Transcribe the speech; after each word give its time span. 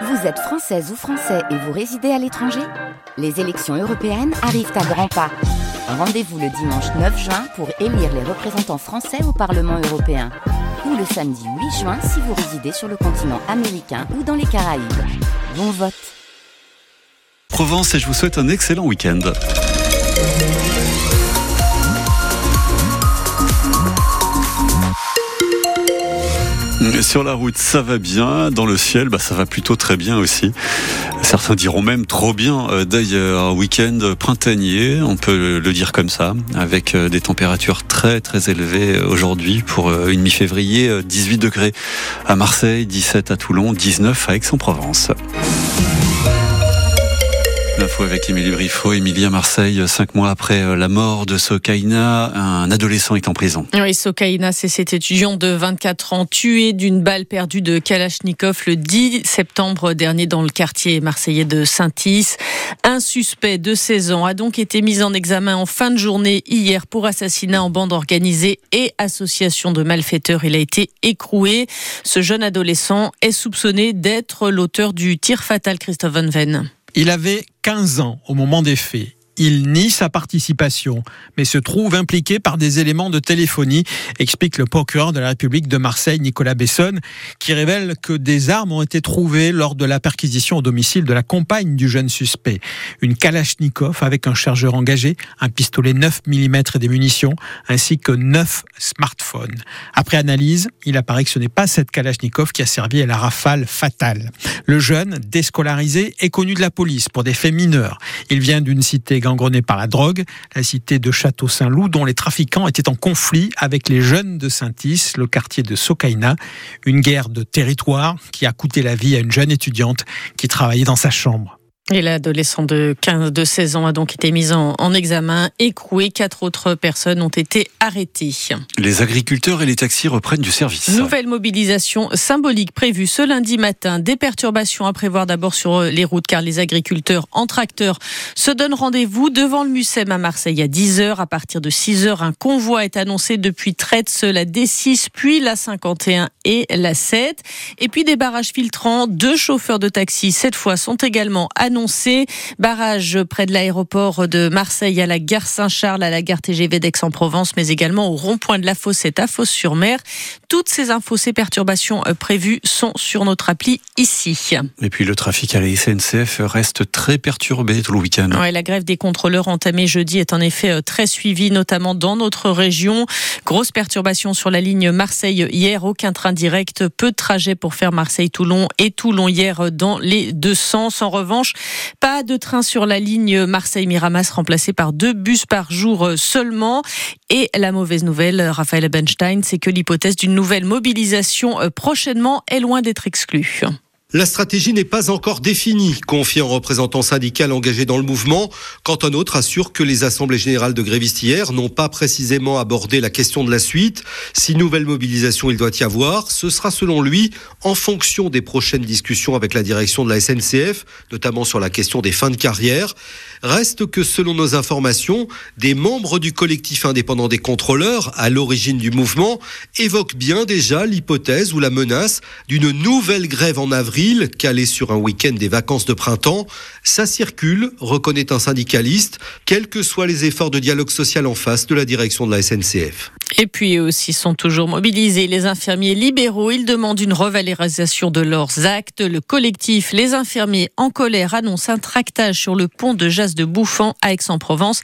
Vous 0.00 0.26
êtes 0.26 0.38
française 0.38 0.90
ou 0.90 0.96
français 0.96 1.42
et 1.50 1.56
vous 1.56 1.72
résidez 1.72 2.10
à 2.10 2.18
l'étranger 2.18 2.62
Les 3.18 3.40
élections 3.40 3.74
européennes 3.74 4.32
arrivent 4.42 4.72
à 4.74 4.84
grands 4.84 5.08
pas. 5.08 5.30
Rendez-vous 5.86 6.38
le 6.38 6.48
dimanche 6.48 6.86
9 6.98 7.18
juin 7.18 7.44
pour 7.56 7.68
élire 7.78 8.12
les 8.14 8.22
représentants 8.22 8.78
français 8.78 9.22
au 9.24 9.32
Parlement 9.32 9.78
européen. 9.90 10.30
Ou 10.86 10.96
le 10.96 11.04
samedi 11.04 11.44
8 11.44 11.80
juin 11.80 11.98
si 12.02 12.20
vous 12.20 12.34
résidez 12.34 12.72
sur 12.72 12.88
le 12.88 12.96
continent 12.96 13.40
américain 13.48 14.06
ou 14.18 14.22
dans 14.22 14.34
les 14.34 14.46
Caraïbes. 14.46 14.82
Bon 15.56 15.70
vote 15.70 15.92
Provence 17.48 17.94
et 17.94 17.98
je 17.98 18.06
vous 18.06 18.14
souhaite 18.14 18.38
un 18.38 18.48
excellent 18.48 18.86
week-end. 18.86 19.20
Sur 27.02 27.22
la 27.22 27.32
route, 27.34 27.58
ça 27.58 27.82
va 27.82 27.98
bien. 27.98 28.50
Dans 28.50 28.66
le 28.66 28.76
ciel, 28.76 29.08
bah, 29.08 29.18
ça 29.18 29.34
va 29.34 29.46
plutôt 29.46 29.76
très 29.76 29.96
bien 29.96 30.16
aussi. 30.16 30.52
Certains 31.22 31.54
diront 31.54 31.82
même 31.82 32.06
trop 32.06 32.34
bien. 32.34 32.68
Euh, 32.70 32.84
d'ailleurs, 32.84 33.54
week-end 33.54 33.98
printanier, 34.18 35.00
on 35.02 35.16
peut 35.16 35.58
le 35.58 35.72
dire 35.72 35.92
comme 35.92 36.08
ça, 36.08 36.34
avec 36.54 36.94
euh, 36.94 37.08
des 37.08 37.20
températures 37.20 37.84
très 37.84 38.20
très 38.20 38.50
élevées 38.50 39.00
aujourd'hui 39.00 39.62
pour 39.62 39.90
euh, 39.90 40.08
une 40.08 40.22
mi-février. 40.22 41.02
18 41.04 41.38
degrés 41.38 41.72
à 42.26 42.36
Marseille, 42.36 42.86
17 42.86 43.30
à 43.30 43.36
Toulon, 43.36 43.72
19 43.72 44.28
à 44.28 44.36
Aix-en-Provence. 44.36 45.10
L'info 47.82 48.04
avec 48.04 48.30
Émilie 48.30 48.52
Briffaut. 48.52 48.92
Émilie 48.92 49.24
à 49.24 49.30
Marseille, 49.30 49.82
cinq 49.88 50.14
mois 50.14 50.30
après 50.30 50.62
euh, 50.62 50.76
la 50.76 50.86
mort 50.86 51.26
de 51.26 51.36
Sokaina, 51.36 52.26
un 52.32 52.70
adolescent 52.70 53.16
est 53.16 53.26
en 53.26 53.32
prison. 53.32 53.66
Oui, 53.74 53.92
Sokaina, 53.92 54.52
c'est 54.52 54.68
cet 54.68 54.92
étudiant 54.92 55.36
de 55.36 55.48
24 55.48 56.12
ans 56.12 56.24
tué 56.24 56.74
d'une 56.74 57.02
balle 57.02 57.26
perdue 57.26 57.60
de 57.60 57.80
Kalachnikov 57.80 58.62
le 58.68 58.76
10 58.76 59.22
septembre 59.24 59.94
dernier 59.94 60.28
dans 60.28 60.42
le 60.42 60.48
quartier 60.48 61.00
marseillais 61.00 61.44
de 61.44 61.64
Saint-Is. 61.64 62.36
Un 62.84 63.00
suspect 63.00 63.58
de 63.58 63.74
16 63.74 64.12
ans 64.12 64.26
a 64.26 64.34
donc 64.34 64.60
été 64.60 64.80
mis 64.80 65.02
en 65.02 65.12
examen 65.12 65.56
en 65.56 65.66
fin 65.66 65.90
de 65.90 65.98
journée 65.98 66.44
hier 66.46 66.86
pour 66.86 67.06
assassinat 67.06 67.64
en 67.64 67.70
bande 67.70 67.92
organisée 67.92 68.60
et 68.70 68.94
association 68.98 69.72
de 69.72 69.82
malfaiteurs. 69.82 70.44
Il 70.44 70.54
a 70.54 70.58
été 70.58 70.90
écroué. 71.02 71.66
Ce 72.04 72.22
jeune 72.22 72.44
adolescent 72.44 73.10
est 73.22 73.32
soupçonné 73.32 73.92
d'être 73.92 74.52
l'auteur 74.52 74.92
du 74.92 75.18
tir 75.18 75.42
fatal 75.42 75.80
Christophe 75.80 76.12
Van 76.12 76.28
Ven. 76.28 76.70
Il 76.94 77.10
avait 77.10 77.44
15 77.62 78.00
ans 78.00 78.20
au 78.28 78.34
moment 78.34 78.62
des 78.62 78.76
faits. 78.76 79.16
Il 79.38 79.72
nie 79.72 79.90
sa 79.90 80.10
participation, 80.10 81.02
mais 81.38 81.46
se 81.46 81.56
trouve 81.56 81.94
impliqué 81.94 82.38
par 82.38 82.58
des 82.58 82.80
éléments 82.80 83.08
de 83.08 83.18
téléphonie, 83.18 83.82
explique 84.18 84.58
le 84.58 84.66
procureur 84.66 85.14
de 85.14 85.20
la 85.20 85.28
République 85.28 85.68
de 85.68 85.78
Marseille, 85.78 86.20
Nicolas 86.20 86.54
Bessonne, 86.54 87.00
qui 87.38 87.54
révèle 87.54 87.94
que 88.02 88.12
des 88.12 88.50
armes 88.50 88.72
ont 88.72 88.82
été 88.82 89.00
trouvées 89.00 89.50
lors 89.50 89.74
de 89.74 89.86
la 89.86 90.00
perquisition 90.00 90.58
au 90.58 90.62
domicile 90.62 91.04
de 91.04 91.14
la 91.14 91.22
compagne 91.22 91.76
du 91.76 91.88
jeune 91.88 92.10
suspect. 92.10 92.60
Une 93.00 93.16
Kalachnikov 93.16 93.98
avec 94.02 94.26
un 94.26 94.34
chargeur 94.34 94.74
engagé, 94.74 95.16
un 95.40 95.48
pistolet 95.48 95.94
9 95.94 96.22
mm 96.26 96.56
et 96.74 96.78
des 96.78 96.88
munitions, 96.88 97.34
ainsi 97.68 97.96
que 97.96 98.12
9 98.12 98.64
smartphones. 98.76 99.62
Après 99.94 100.18
analyse, 100.18 100.68
il 100.84 100.98
apparaît 100.98 101.24
que 101.24 101.30
ce 101.30 101.38
n'est 101.38 101.48
pas 101.48 101.66
cette 101.66 101.90
Kalachnikov 101.90 102.52
qui 102.52 102.60
a 102.60 102.66
servi 102.66 103.00
à 103.00 103.06
la 103.06 103.16
rafale 103.16 103.64
fatale. 103.66 104.30
Le 104.66 104.78
jeune, 104.78 105.18
déscolarisé, 105.26 106.14
est 106.18 106.28
connu 106.28 106.52
de 106.52 106.60
la 106.60 106.70
police 106.70 107.08
pour 107.08 107.24
des 107.24 107.32
faits 107.32 107.54
mineurs. 107.54 107.98
Il 108.28 108.40
vient 108.40 108.60
d'une 108.60 108.82
cité 108.82 109.21
gangrenée 109.22 109.62
par 109.62 109.78
la 109.78 109.86
drogue, 109.86 110.24
la 110.54 110.62
cité 110.62 110.98
de 110.98 111.10
Château-Saint-Loup, 111.10 111.88
dont 111.88 112.04
les 112.04 112.14
trafiquants 112.14 112.68
étaient 112.68 112.88
en 112.88 112.94
conflit 112.94 113.50
avec 113.56 113.88
les 113.88 114.02
jeunes 114.02 114.36
de 114.36 114.50
Saint-Is, 114.50 115.12
le 115.16 115.26
quartier 115.26 115.62
de 115.62 115.74
Sokaina. 115.74 116.36
Une 116.84 117.00
guerre 117.00 117.30
de 117.30 117.42
territoire 117.42 118.16
qui 118.32 118.44
a 118.44 118.52
coûté 118.52 118.82
la 118.82 118.94
vie 118.94 119.16
à 119.16 119.20
une 119.20 119.32
jeune 119.32 119.50
étudiante 119.50 120.04
qui 120.36 120.48
travaillait 120.48 120.84
dans 120.84 120.96
sa 120.96 121.10
chambre. 121.10 121.61
Et 121.94 122.00
l'adolescent 122.00 122.62
de 122.62 122.96
15, 123.02 123.32
de 123.32 123.44
16 123.44 123.76
ans 123.76 123.86
a 123.86 123.92
donc 123.92 124.14
été 124.14 124.32
mis 124.32 124.52
en, 124.52 124.74
en, 124.78 124.94
examen, 124.94 125.50
écroué. 125.58 126.08
Quatre 126.08 126.42
autres 126.42 126.74
personnes 126.74 127.20
ont 127.20 127.28
été 127.28 127.68
arrêtées. 127.80 128.32
Les 128.78 129.02
agriculteurs 129.02 129.60
et 129.60 129.66
les 129.66 129.76
taxis 129.76 130.08
reprennent 130.08 130.40
du 130.40 130.50
service. 130.50 130.88
Nouvelle 130.88 131.26
mobilisation 131.26 132.08
symbolique 132.14 132.72
prévue 132.72 133.06
ce 133.06 133.20
lundi 133.20 133.58
matin. 133.58 133.98
Des 133.98 134.16
perturbations 134.16 134.86
à 134.86 134.94
prévoir 134.94 135.26
d'abord 135.26 135.52
sur 135.52 135.82
les 135.82 136.04
routes 136.06 136.26
car 136.26 136.40
les 136.40 136.60
agriculteurs 136.60 137.26
en 137.30 137.46
tracteur 137.46 137.98
se 138.34 138.50
donnent 138.50 138.74
rendez-vous 138.74 139.28
devant 139.28 139.62
le 139.62 139.70
Mucem 139.70 140.10
à 140.10 140.18
Marseille 140.18 140.62
à 140.62 140.68
10h. 140.68 141.16
À 141.16 141.26
partir 141.26 141.60
de 141.60 141.68
6h, 141.68 142.22
un 142.22 142.32
convoi 142.32 142.86
est 142.86 142.96
annoncé 142.96 143.36
depuis 143.36 143.74
Tretz, 143.74 144.22
la 144.22 144.46
D6, 144.46 145.08
puis 145.12 145.40
la 145.40 145.56
51 145.56 146.30
et 146.46 146.66
la 146.70 146.94
7. 146.94 147.42
Et 147.78 147.88
puis 147.88 148.04
des 148.04 148.16
barrages 148.16 148.52
filtrants. 148.54 149.06
Deux 149.06 149.36
chauffeurs 149.36 149.78
de 149.78 149.90
taxi, 149.90 150.32
cette 150.32 150.54
fois, 150.54 150.78
sont 150.78 150.96
également 150.96 151.50
annoncés 151.54 151.81
annoncé. 151.82 152.26
Barrage 152.60 153.18
près 153.24 153.46
de 153.46 153.52
l'aéroport 153.52 154.28
de 154.28 154.48
Marseille 154.48 155.00
à 155.00 155.06
la 155.06 155.18
gare 155.18 155.46
Saint-Charles, 155.46 156.02
à 156.04 156.10
la 156.10 156.22
gare 156.22 156.40
TGV 156.40 156.78
d'Aix-en-Provence, 156.78 157.56
mais 157.56 157.68
également 157.68 158.08
au 158.08 158.14
rond-point 158.14 158.60
de 158.60 158.66
la 158.66 158.76
Fossette 158.76 159.18
à 159.18 159.26
Fosse-sur-Mer. 159.26 159.98
Toutes 160.48 160.68
ces 160.68 160.90
infos, 160.90 161.16
ces 161.16 161.32
perturbations 161.32 162.04
euh, 162.06 162.14
prévues 162.14 162.60
sont 162.62 162.92
sur 162.94 163.24
notre 163.24 163.50
appli 163.50 163.80
ici. 163.96 164.38
Et 164.80 164.90
puis 164.90 165.04
le 165.04 165.16
trafic 165.16 165.54
à 165.56 165.60
la 165.60 165.74
SNCF 165.74 166.40
reste 166.44 166.92
très 166.92 167.18
perturbé 167.18 167.82
tout 167.82 167.92
le 167.92 167.98
week-end. 167.98 168.30
Ouais, 168.40 168.52
la 168.52 168.62
grève 168.62 168.84
des 168.84 168.96
contrôleurs 168.96 169.48
entamée 169.48 169.88
jeudi 169.88 170.18
est 170.18 170.32
en 170.32 170.40
effet 170.40 170.70
euh, 170.70 170.82
très 170.82 171.08
suivie, 171.08 171.50
notamment 171.50 171.96
dans 171.96 172.14
notre 172.14 172.50
région. 172.50 173.06
Grosse 173.44 173.72
perturbation 173.72 174.34
sur 174.34 174.50
la 174.50 174.60
ligne 174.60 174.92
Marseille 174.92 175.48
hier, 175.50 175.84
aucun 175.84 176.12
train 176.12 176.32
direct, 176.32 176.86
peu 176.88 177.10
de 177.10 177.16
trajets 177.16 177.56
pour 177.56 177.74
faire 177.74 177.90
Marseille-Toulon 177.90 178.68
et 178.78 178.92
Toulon 178.92 179.26
hier 179.26 179.60
euh, 179.60 179.70
dans 179.70 179.98
les 179.98 180.32
deux 180.32 180.54
sens. 180.54 181.02
En 181.02 181.10
revanche, 181.10 181.54
pas 182.00 182.22
de 182.22 182.36
train 182.36 182.62
sur 182.62 182.86
la 182.86 182.98
ligne 182.98 183.44
Marseille-Miramas 183.44 184.30
remplacé 184.30 184.72
par 184.72 184.92
deux 184.92 185.12
bus 185.12 185.46
par 185.46 185.70
jour 185.70 186.10
seulement. 186.16 186.82
Et 187.30 187.50
la 187.56 187.72
mauvaise 187.72 188.04
nouvelle, 188.04 188.40
Raphaël 188.42 188.88
Benstein, 188.88 189.42
c'est 189.42 189.58
que 189.58 189.70
l'hypothèse 189.70 190.16
d'une 190.16 190.34
nouvelle 190.34 190.64
mobilisation 190.64 191.58
prochainement 191.74 192.42
est 192.50 192.60
loin 192.60 192.82
d'être 192.82 193.06
exclue. 193.06 193.62
La 194.14 194.26
stratégie 194.26 194.74
n'est 194.74 194.84
pas 194.84 195.08
encore 195.08 195.40
définie, 195.40 195.98
confie 196.06 196.40
un 196.40 196.44
représentant 196.44 197.00
syndical 197.00 197.50
engagé 197.50 197.86
dans 197.86 197.96
le 197.96 198.02
mouvement, 198.02 198.50
quand 198.82 199.04
un 199.04 199.14
autre 199.14 199.36
assure 199.36 199.72
que 199.72 199.82
les 199.82 200.04
assemblées 200.04 200.36
générales 200.36 200.74
de 200.74 200.82
grévistes 200.82 201.22
hier 201.22 201.50
n'ont 201.52 201.70
pas 201.70 201.88
précisément 201.88 202.58
abordé 202.58 203.00
la 203.00 203.08
question 203.08 203.42
de 203.42 203.50
la 203.50 203.58
suite. 203.58 204.04
Si 204.34 204.54
nouvelle 204.54 204.84
mobilisation 204.84 205.50
il 205.50 205.56
doit 205.56 205.70
y 205.80 205.82
avoir, 205.82 206.30
ce 206.30 206.50
sera 206.50 206.70
selon 206.70 207.00
lui 207.00 207.30
en 207.62 207.74
fonction 207.74 208.28
des 208.28 208.42
prochaines 208.42 208.84
discussions 208.84 209.34
avec 209.34 209.54
la 209.54 209.62
direction 209.62 210.04
de 210.04 210.10
la 210.10 210.20
SNCF, 210.20 210.84
notamment 211.10 211.44
sur 211.44 211.58
la 211.58 211.70
question 211.70 212.02
des 212.02 212.12
fins 212.12 212.28
de 212.28 212.36
carrière. 212.36 212.94
Reste 213.42 213.86
que 213.86 214.04
selon 214.04 214.34
nos 214.34 214.54
informations, 214.54 215.26
des 215.58 215.74
membres 215.74 216.20
du 216.20 216.32
collectif 216.32 216.86
indépendant 216.86 217.26
des 217.26 217.38
contrôleurs, 217.38 218.12
à 218.14 218.30
l'origine 218.30 218.78
du 218.78 218.92
mouvement, 218.92 219.40
évoquent 219.78 220.14
bien 220.14 220.44
déjà 220.44 220.86
l'hypothèse 220.86 221.52
ou 221.52 221.58
la 221.58 221.70
menace 221.70 222.20
d'une 222.46 222.70
nouvelle 222.70 223.26
grève 223.26 223.58
en 223.58 223.72
avril, 223.72 224.30
calée 224.30 224.66
sur 224.66 224.92
un 224.92 224.96
week-end 224.96 225.32
des 225.32 225.48
vacances 225.48 225.86
de 225.86 225.92
printemps. 225.92 226.46
Ça 226.84 227.04
circule, 227.04 227.72
reconnaît 227.80 228.32
un 228.32 228.38
syndicaliste, 228.38 229.18
quels 229.44 229.68
que 229.68 229.82
soient 229.82 230.06
les 230.06 230.24
efforts 230.24 230.50
de 230.50 230.60
dialogue 230.60 230.90
social 230.90 231.26
en 231.26 231.34
face 231.34 231.66
de 231.66 231.74
la 231.74 231.84
direction 231.84 232.28
de 232.28 232.32
la 232.32 232.42
SNCF. 232.42 233.10
Et 233.38 233.46
puis 233.46 233.76
eux 233.76 233.82
aussi 233.82 234.12
sont 234.12 234.34
toujours 234.34 234.68
mobilisés. 234.68 235.26
Les 235.26 235.46
infirmiers 235.46 235.94
libéraux, 235.94 236.50
ils 236.50 236.64
demandent 236.64 237.00
une 237.00 237.12
revalorisation 237.12 238.10
de 238.10 238.20
leurs 238.20 238.66
actes. 238.66 239.00
Le 239.00 239.20
collectif 239.20 239.92
Les 239.92 240.14
infirmiers 240.14 240.70
en 240.76 240.90
colère 240.90 241.34
annonce 241.34 241.68
un 241.68 241.78
tractage 241.78 242.38
sur 242.38 242.54
le 242.54 242.68
pont 242.68 242.94
de 242.94 243.08
Jas 243.08 243.34
de 243.34 243.44
Bouffant 243.44 243.94
à 244.02 244.12
Aix-en-Provence 244.12 244.82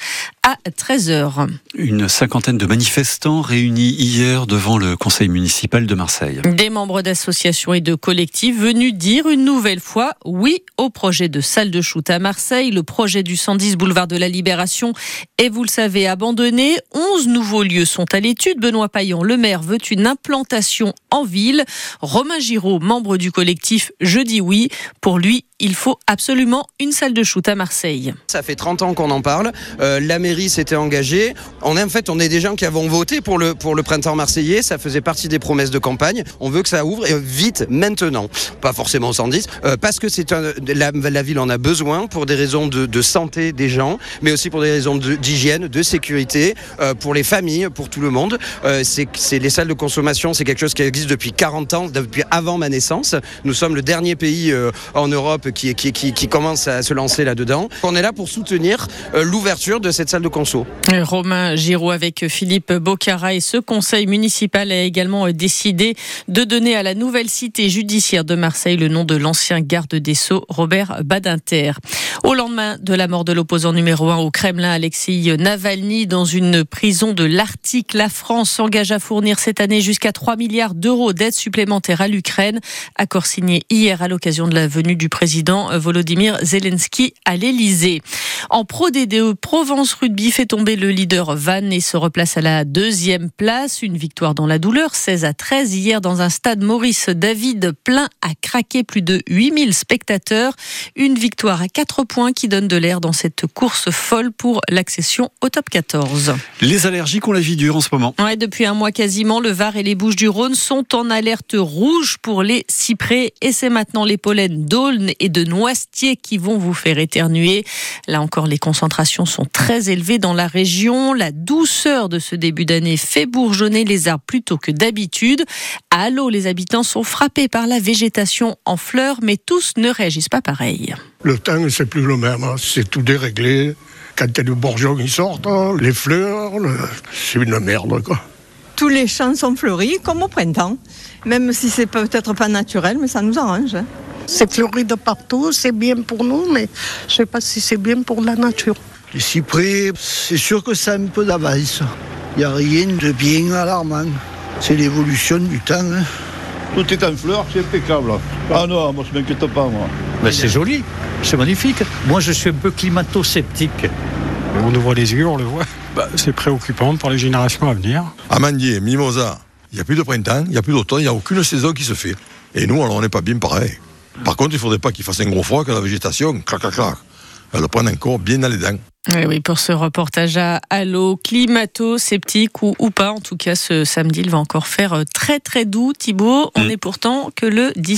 à 0.49 0.57
13h. 0.71 1.47
Une 1.75 2.09
cinquantaine 2.09 2.57
de 2.57 2.65
manifestants 2.65 3.43
réunis 3.43 3.91
hier 3.91 4.47
devant 4.47 4.79
le 4.79 4.97
conseil 4.97 5.29
municipal 5.29 5.87
de 5.87 5.95
Marseille. 5.95 6.41
Des 6.43 6.71
membres 6.71 7.03
d'associations 7.03 7.75
et 7.75 7.83
de 7.83 7.95
collectifs 7.95 8.59
venus 8.59 8.95
dire 8.95 9.29
une 9.29 9.45
nouvelle 9.45 9.81
fois 9.81 10.15
oui 10.25 10.63
au 10.79 10.89
projet 10.89 11.29
de 11.29 11.43
salle 11.43 11.71
de 11.71 11.83
shoot 11.83 12.09
à 12.09 12.19
Marseille. 12.19 12.71
Le 12.71 12.83
projet 12.83 13.23
du 13.23 13.37
110 13.37 13.77
boulevard 13.77 14.07
de 14.07 14.17
la 14.17 14.31
Libération 14.31 14.95
est, 15.37 15.51
vous 15.51 15.65
le 15.65 15.69
savez, 15.69 16.07
abandonné. 16.07 16.77
11 16.95 17.29
nouveaux 17.29 17.63
lieux 17.63 17.85
sont 17.85 18.07
à 18.15 18.21
l'étude. 18.21 18.59
Benoît 18.59 18.89
Payan, 18.89 19.23
le 19.23 19.37
maire, 19.37 19.61
veut 19.61 19.77
une 19.91 20.07
implantation 20.07 20.95
en 21.11 21.25
ville. 21.25 21.67
Romain 22.01 22.39
Giraud, 22.39 22.79
membre 22.79 23.19
du 23.19 23.33
collectif 23.33 23.93
Je 24.01 24.21
dis 24.21 24.41
oui, 24.41 24.71
pour 25.03 25.19
lui, 25.19 25.45
il 25.61 25.75
faut 25.75 25.99
absolument 26.07 26.67
une 26.79 26.93
salle 26.93 27.13
de 27.13 27.23
shoot 27.23 27.47
à 27.49 27.55
Marseille. 27.55 28.15
Ça 28.29 28.43
fait 28.43 28.55
30 28.55 28.83
ans 28.83 28.95
qu'on 28.95 29.11
en 29.11 29.23
parle. 29.23 29.53
Euh, 29.81 29.99
la 30.01 30.19
mairie 30.19 30.49
s'était 30.49 30.77
engagée. 30.77 31.35
En 31.63 31.75
fait, 31.89 32.11
on 32.11 32.21
est 32.21 32.29
des 32.29 32.41
gens 32.41 32.55
qui 32.55 32.65
avons 32.65 32.87
voté 32.89 33.21
pour 33.21 33.39
le 33.39 33.55
pour 33.55 33.75
le 33.75 33.83
printemps 33.83 34.15
marseillais. 34.15 34.63
Ça 34.63 34.79
faisait 34.79 35.01
partie 35.01 35.29
des 35.29 35.39
promesses 35.39 35.71
de 35.71 35.79
campagne. 35.79 36.23
On 36.41 36.51
veut 36.51 36.63
que 36.63 36.69
ça 36.69 36.85
ouvre 36.85 37.07
vite, 37.07 37.67
maintenant. 37.71 38.29
Pas 38.61 38.73
forcément 38.73 39.13
110, 39.13 39.47
euh, 39.65 39.77
parce 39.77 39.99
que 39.99 40.09
c'est 40.09 40.31
la, 40.31 40.91
la, 40.93 41.23
ville 41.23 41.39
en 41.39 41.49
a 41.49 41.59
besoin 41.59 42.07
pour 42.07 42.27
des 42.27 42.35
raisons 42.35 42.67
de, 42.67 43.03
santé 43.03 43.53
des 43.53 43.69
gens, 43.69 43.99
mais 44.23 44.33
aussi 44.33 44.51
pour 44.51 44.61
des 44.61 44.71
raisons 44.71 44.97
d'hygiène, 44.97 45.69
de, 45.69 45.83
sécurité, 45.83 46.55
euh, 46.81 46.95
pour 46.95 47.15
les 47.15 47.23
familles, 47.23 47.69
pour 47.75 47.89
tout 47.89 48.01
le 48.01 48.11
monde. 48.11 48.39
C'est 48.83 49.39
les 49.39 49.51
salles 49.51 49.69
de 49.69 49.73
consommation, 49.73 50.35
c'est 50.35 50.45
quelque 50.45 50.61
chose 50.61 50.75
qui 50.75 50.83
existe 50.83 51.09
depuis 51.09 51.33
40 51.33 51.75
ans, 51.75 51.89
depuis 51.89 52.23
avant 52.31 52.59
ma 52.59 52.69
naissance. 52.69 53.15
Nous 53.45 53.55
sommes 53.55 53.75
le 53.75 53.83
dernier 53.83 54.17
pays 54.17 54.53
en 54.95 55.09
Europe 55.09 55.48
qui, 55.51 55.75
qui, 55.75 55.93
qui, 55.93 56.29
à 56.67 56.83
se 56.83 56.95
lancer 56.95 57.25
là-dedans. 57.25 57.69
On 57.83 57.95
est 57.95 58.03
là 58.03 58.13
pour 58.13 58.29
soutenir 58.29 58.87
euh, 59.15 59.23
l'ouverture 59.23 59.81
de 59.81 59.91
cette 59.91 60.09
salle 60.09 60.23
de 60.23 60.29
conso. 60.29 60.67
Romain 61.03 61.57
Giraud 61.57 61.91
avec 61.91 62.29
Philippe 62.29 62.73
Bocara 62.73 63.35
et 63.35 63.41
ce 63.41 63.57
conseil 63.57 64.07
municipal 64.07 64.71
a 64.73 64.83
également 64.83 65.31
décidé 65.31 65.95
de 66.29 66.45
donner 66.45 66.77
à 66.77 66.83
la 66.83 66.95
nouvelle 66.95 67.29
cité 67.29 67.69
judiciaire 67.69 68.25
de 68.25 68.35
Marseille 68.35 68.77
le 68.77 68.89
nom 68.89 69.05
de 69.05 69.17
l'ancien 69.17 69.61
garde 69.61 69.95
des 69.95 70.15
Sceaux, 70.15 70.45
Robert 70.49 71.03
Badinter. 71.05 71.73
Au 72.25 72.35
lendemain 72.35 72.77
de 72.81 72.95
la 72.95 73.09
mort 73.09 73.25
de 73.25 73.33
l'opposant 73.33 73.73
numéro 73.73 74.11
1 74.11 74.17
au 74.17 74.31
Kremlin, 74.31 74.73
Alexei 74.73 75.37
Navalny, 75.39 76.07
dans 76.07 76.25
une 76.25 76.65
prison 76.65 77.13
de 77.13 77.25
l'Arctique, 77.25 77.95
la 77.95 78.09
France 78.09 78.51
s'engage 78.51 78.93
à 78.93 78.99
fournir 78.99 79.39
cette 79.39 79.61
année 79.61 79.81
jusqu'à 79.81 80.13
3 80.13 80.37
milliards 80.37 80.75
d'euros 80.75 81.13
d'aide 81.13 81.35
supplémentaire 81.35 82.01
à 82.01 82.09
l'Ukraine. 82.09 82.61
Accord 82.97 83.27
signé 83.27 83.63
hier 83.71 84.03
à 84.03 84.09
l'occasion 84.09 84.49
de 84.49 84.55
la 84.55 84.67
venue 84.67 84.97
du 84.97 85.09
président 85.09 85.38
Volodymyr 85.79 86.39
Zelensky 86.43 87.15
à 87.25 87.37
l'Elysée. 87.37 88.03
En 88.51 88.65
Pro 88.65 88.91
D2, 88.91 89.35
Provence 89.35 89.95
Rugby 89.95 90.31
fait 90.31 90.47
tomber 90.47 90.77
le 90.77 90.91
leader 90.91 91.37
Van 91.37 91.71
et 91.71 91.81
se 91.81 91.97
replace 91.97 92.37
à 92.37 92.41
la 92.41 92.65
deuxième 92.65 93.31
place. 93.31 93.83
Une 93.83 93.97
victoire 93.97 94.35
dans 94.35 94.47
la 94.47 94.59
douleur, 94.59 94.95
16 94.95 95.25
à 95.25 95.35
13 95.35 95.75
hier 95.75 96.01
dans 96.01 96.23
un 96.23 96.29
stade 96.29 96.63
Maurice 96.63 97.09
David 97.09 97.73
plein 97.85 98.09
à 98.23 98.31
craquer 98.41 98.85
plus 98.85 99.03
de 99.03 99.23
8000 99.29 99.75
spectateurs. 99.75 100.55
Une 100.97 101.15
victoire 101.15 101.63
à 101.63 101.69
4 101.69 102.05
points 102.05 102.33
qui 102.33 102.49
donne 102.49 102.69
de 102.69 102.77
l'air 102.77 103.01
dans 103.01 103.13
cette 103.13 103.47
course 103.47 103.91
folle 103.91 104.33
pour 104.33 104.61
l'accession 104.69 105.31
au 105.43 105.49
top 105.49 105.69
14. 105.71 106.35
Les 106.61 106.87
allergiques 106.87 107.27
ont 107.29 107.33
la 107.33 107.41
vie 107.41 107.57
dure 107.57 107.77
en 107.77 107.81
ce 107.81 107.89
moment. 107.93 108.15
Ouais, 108.19 108.37
depuis 108.37 108.65
un 108.65 108.75
mois 108.75 108.93
quasiment, 108.93 109.41
le 109.41 109.51
Var 109.51 109.77
et 109.77 109.83
les 109.83 109.95
Bouches 109.95 110.17
du 110.17 110.29
Rhône 110.29 110.55
sont 110.55 110.95
en 110.95 111.11
alerte 111.11 111.55
rouge 111.59 112.17
pour 112.23 112.43
les 112.43 112.65
cyprès 112.69 113.33
et 113.43 113.53
c'est 113.53 113.71
maintenant 113.71 114.05
les 114.05 114.17
pollens 114.17 114.67
d'aulne 114.67 115.11
et 115.21 115.28
de 115.29 115.45
noisetier 115.45 116.17
qui 116.17 116.39
vont 116.39 116.59
vous 116.59 116.75
faire 116.75 116.99
éternuer. 116.99 117.65
Là 118.07 118.21
encore, 118.21 118.47
les 118.47 118.59
concentrations 118.59 119.27
sont 119.27 119.45
très 119.45 119.91
élevées 119.91 120.19
dans 120.19 120.35
la 120.35 120.47
région. 120.47 121.13
La 121.13 121.33
douceur 121.33 122.09
de 122.09 122.19
ce 122.19 122.35
début 122.35 122.65
d'année 122.65 122.97
fait 122.97 123.27
bourgeonner 123.27 123.85
les 123.85 124.09
arbres 124.09 124.25
plutôt 124.27 124.59
que 124.59 124.71
d'habitude. 124.71 125.45
À 125.91 126.11
l'eau, 126.11 126.29
les 126.29 126.47
habitants 126.47 126.83
sont 126.83 127.03
frappés 127.03 127.49
par 127.49 127.67
la 127.67 127.81
végétation 127.81 128.57
en 128.65 128.77
fleurs, 128.77 129.19
mais 129.23 129.37
tous 129.37 129.73
ne 129.77 129.91
réagissent 129.91 130.29
pas 130.29 130.43
pareil. 130.43 130.95
Le 131.23 131.39
temps, 131.39 131.69
c'est 131.69 131.87
plus 131.87 132.03
le 132.03 132.17
même. 132.17 132.45
Hein. 132.45 132.57
C'est 132.59 132.89
tout 132.89 133.03
déréglé. 133.03 133.75
Quand 134.17 134.27
il 134.27 134.37
y 134.37 134.41
a 134.41 134.43
le 134.43 134.55
bourgeon 134.55 134.97
qui 134.97 135.09
sortent, 135.09 135.47
hein, 135.47 135.77
les 135.81 135.93
fleurs, 135.93 136.53
c'est 137.13 137.39
une 137.39 137.59
merde, 137.61 138.03
quoi. 138.03 138.21
Tous 138.75 138.89
les 138.89 139.07
champs 139.07 139.35
sont 139.35 139.57
fleuris, 139.57 139.99
comme 140.03 140.23
au 140.23 140.29
printemps. 140.29 140.77
Même 141.25 141.53
si 141.53 141.69
c'est 141.69 141.87
peut-être 141.87 142.33
pas 142.33 142.49
naturel, 142.49 142.99
mais 143.01 143.09
ça 143.09 143.23
nous 143.23 143.39
arrange. 143.39 143.77
C'est 144.31 144.53
fleuri 144.53 144.85
de 144.85 144.95
partout, 144.95 145.53
c'est 145.53 145.73
bien 145.73 146.03
pour 146.03 146.23
nous, 146.23 146.53
mais 146.53 146.69
je 147.09 147.15
sais 147.15 147.27
pas 147.27 147.41
si 147.41 147.63
c'est 147.63 147.79
bien 147.79 148.03
pour 148.03 148.23
la 148.23 148.37
nature. 148.37 148.77
Les 149.15 149.21
cyprès, 149.21 149.91
c'est 149.99 150.37
sûr 150.37 150.63
que 150.63 150.75
ça 150.75 150.93
a 150.93 150.97
un 150.97 151.07
peu 151.07 151.25
d'avance. 151.25 151.81
Il 152.37 152.41
n'y 152.41 152.45
a 152.45 152.53
rien 152.53 152.89
de 152.89 153.11
bien 153.13 153.51
alarmant. 153.53 154.05
C'est 154.61 154.77
l'évolution 154.77 155.39
du 155.39 155.59
temps. 155.61 155.77
Hein. 155.81 156.05
Tout 156.75 156.93
est 156.93 157.03
en 157.05 157.17
fleurs, 157.17 157.47
c'est 157.51 157.61
impeccable. 157.61 158.13
Ah 158.53 158.67
non, 158.69 158.93
moi 158.93 159.03
je 159.11 159.19
m'inquiète 159.19 159.47
pas, 159.47 159.67
moi. 159.67 159.89
Mais 160.23 160.31
c'est 160.31 160.49
joli, 160.49 160.85
c'est 161.23 161.39
magnifique. 161.39 161.83
Moi 162.07 162.21
je 162.21 162.33
suis 162.33 162.51
un 162.51 162.53
peu 162.53 162.71
climato-sceptique. 162.71 163.87
On 164.63 164.75
ouvre 164.75 164.93
les 164.93 165.11
yeux, 165.15 165.27
on 165.27 165.39
le 165.39 165.45
voit. 165.45 165.65
Bah, 165.97 166.07
c'est 166.17 166.35
préoccupant 166.35 166.95
pour 166.97 167.09
les 167.09 167.19
générations 167.19 167.67
à 167.67 167.73
venir. 167.73 168.05
Amandier, 168.29 168.81
mimosa, 168.81 169.39
il 169.73 169.77
n'y 169.77 169.81
a 169.81 169.85
plus 169.85 169.97
de 169.97 170.03
printemps, 170.03 170.45
il 170.45 170.51
n'y 170.51 170.59
a 170.59 170.63
plus 170.63 170.75
d'automne, 170.75 171.01
il 171.01 171.05
n'y 171.05 171.09
a 171.09 171.15
aucune 171.15 171.43
saison 171.43 171.73
qui 171.73 171.83
se 171.83 171.95
fait. 171.95 172.15
Et 172.55 172.67
nous, 172.67 172.83
alors, 172.83 172.97
on 172.97 173.01
n'est 173.01 173.09
pas 173.09 173.23
bien 173.23 173.39
pareil. 173.39 173.79
Par 174.25 174.37
contre, 174.37 174.51
il 174.51 174.55
ne 174.55 174.61
faudrait 174.61 174.79
pas 174.79 174.93
qu'il 174.93 175.05
fasse 175.05 175.21
un 175.21 175.31
gros 175.31 175.43
froid 175.43 175.65
que 175.65 175.73
la 175.73 175.81
végétation, 175.81 176.41
clac, 176.41 176.61
clac, 176.61 176.75
clac, 176.75 176.97
elle 177.53 177.61
le 177.61 177.69
prenne 177.69 177.89
encore 177.89 178.19
bien 178.19 178.39
dans 178.39 178.49
les 178.49 178.59
dents. 178.59 178.79
Oui, 179.15 179.25
oui, 179.27 179.41
pour 179.41 179.59
ce 179.59 179.73
reportage 179.73 180.37
à 180.37 180.61
Allo, 180.69 181.17
climato-sceptique 181.17 182.63
ou, 182.63 182.75
ou 182.79 182.91
pas, 182.91 183.13
en 183.13 183.21
tout 183.21 183.37
cas 183.37 183.55
ce 183.55 183.85
samedi, 183.85 184.21
il 184.21 184.31
va 184.31 184.37
encore 184.37 184.67
faire 184.67 185.03
très 185.15 185.41
très 185.41 185.65
doux. 185.65 185.95
Thibaut, 185.99 186.51
on 186.55 186.65
mmh. 186.65 186.71
est 186.71 186.77
pourtant 186.77 187.31
que 187.35 187.47
le 187.47 187.73
10 187.77 187.97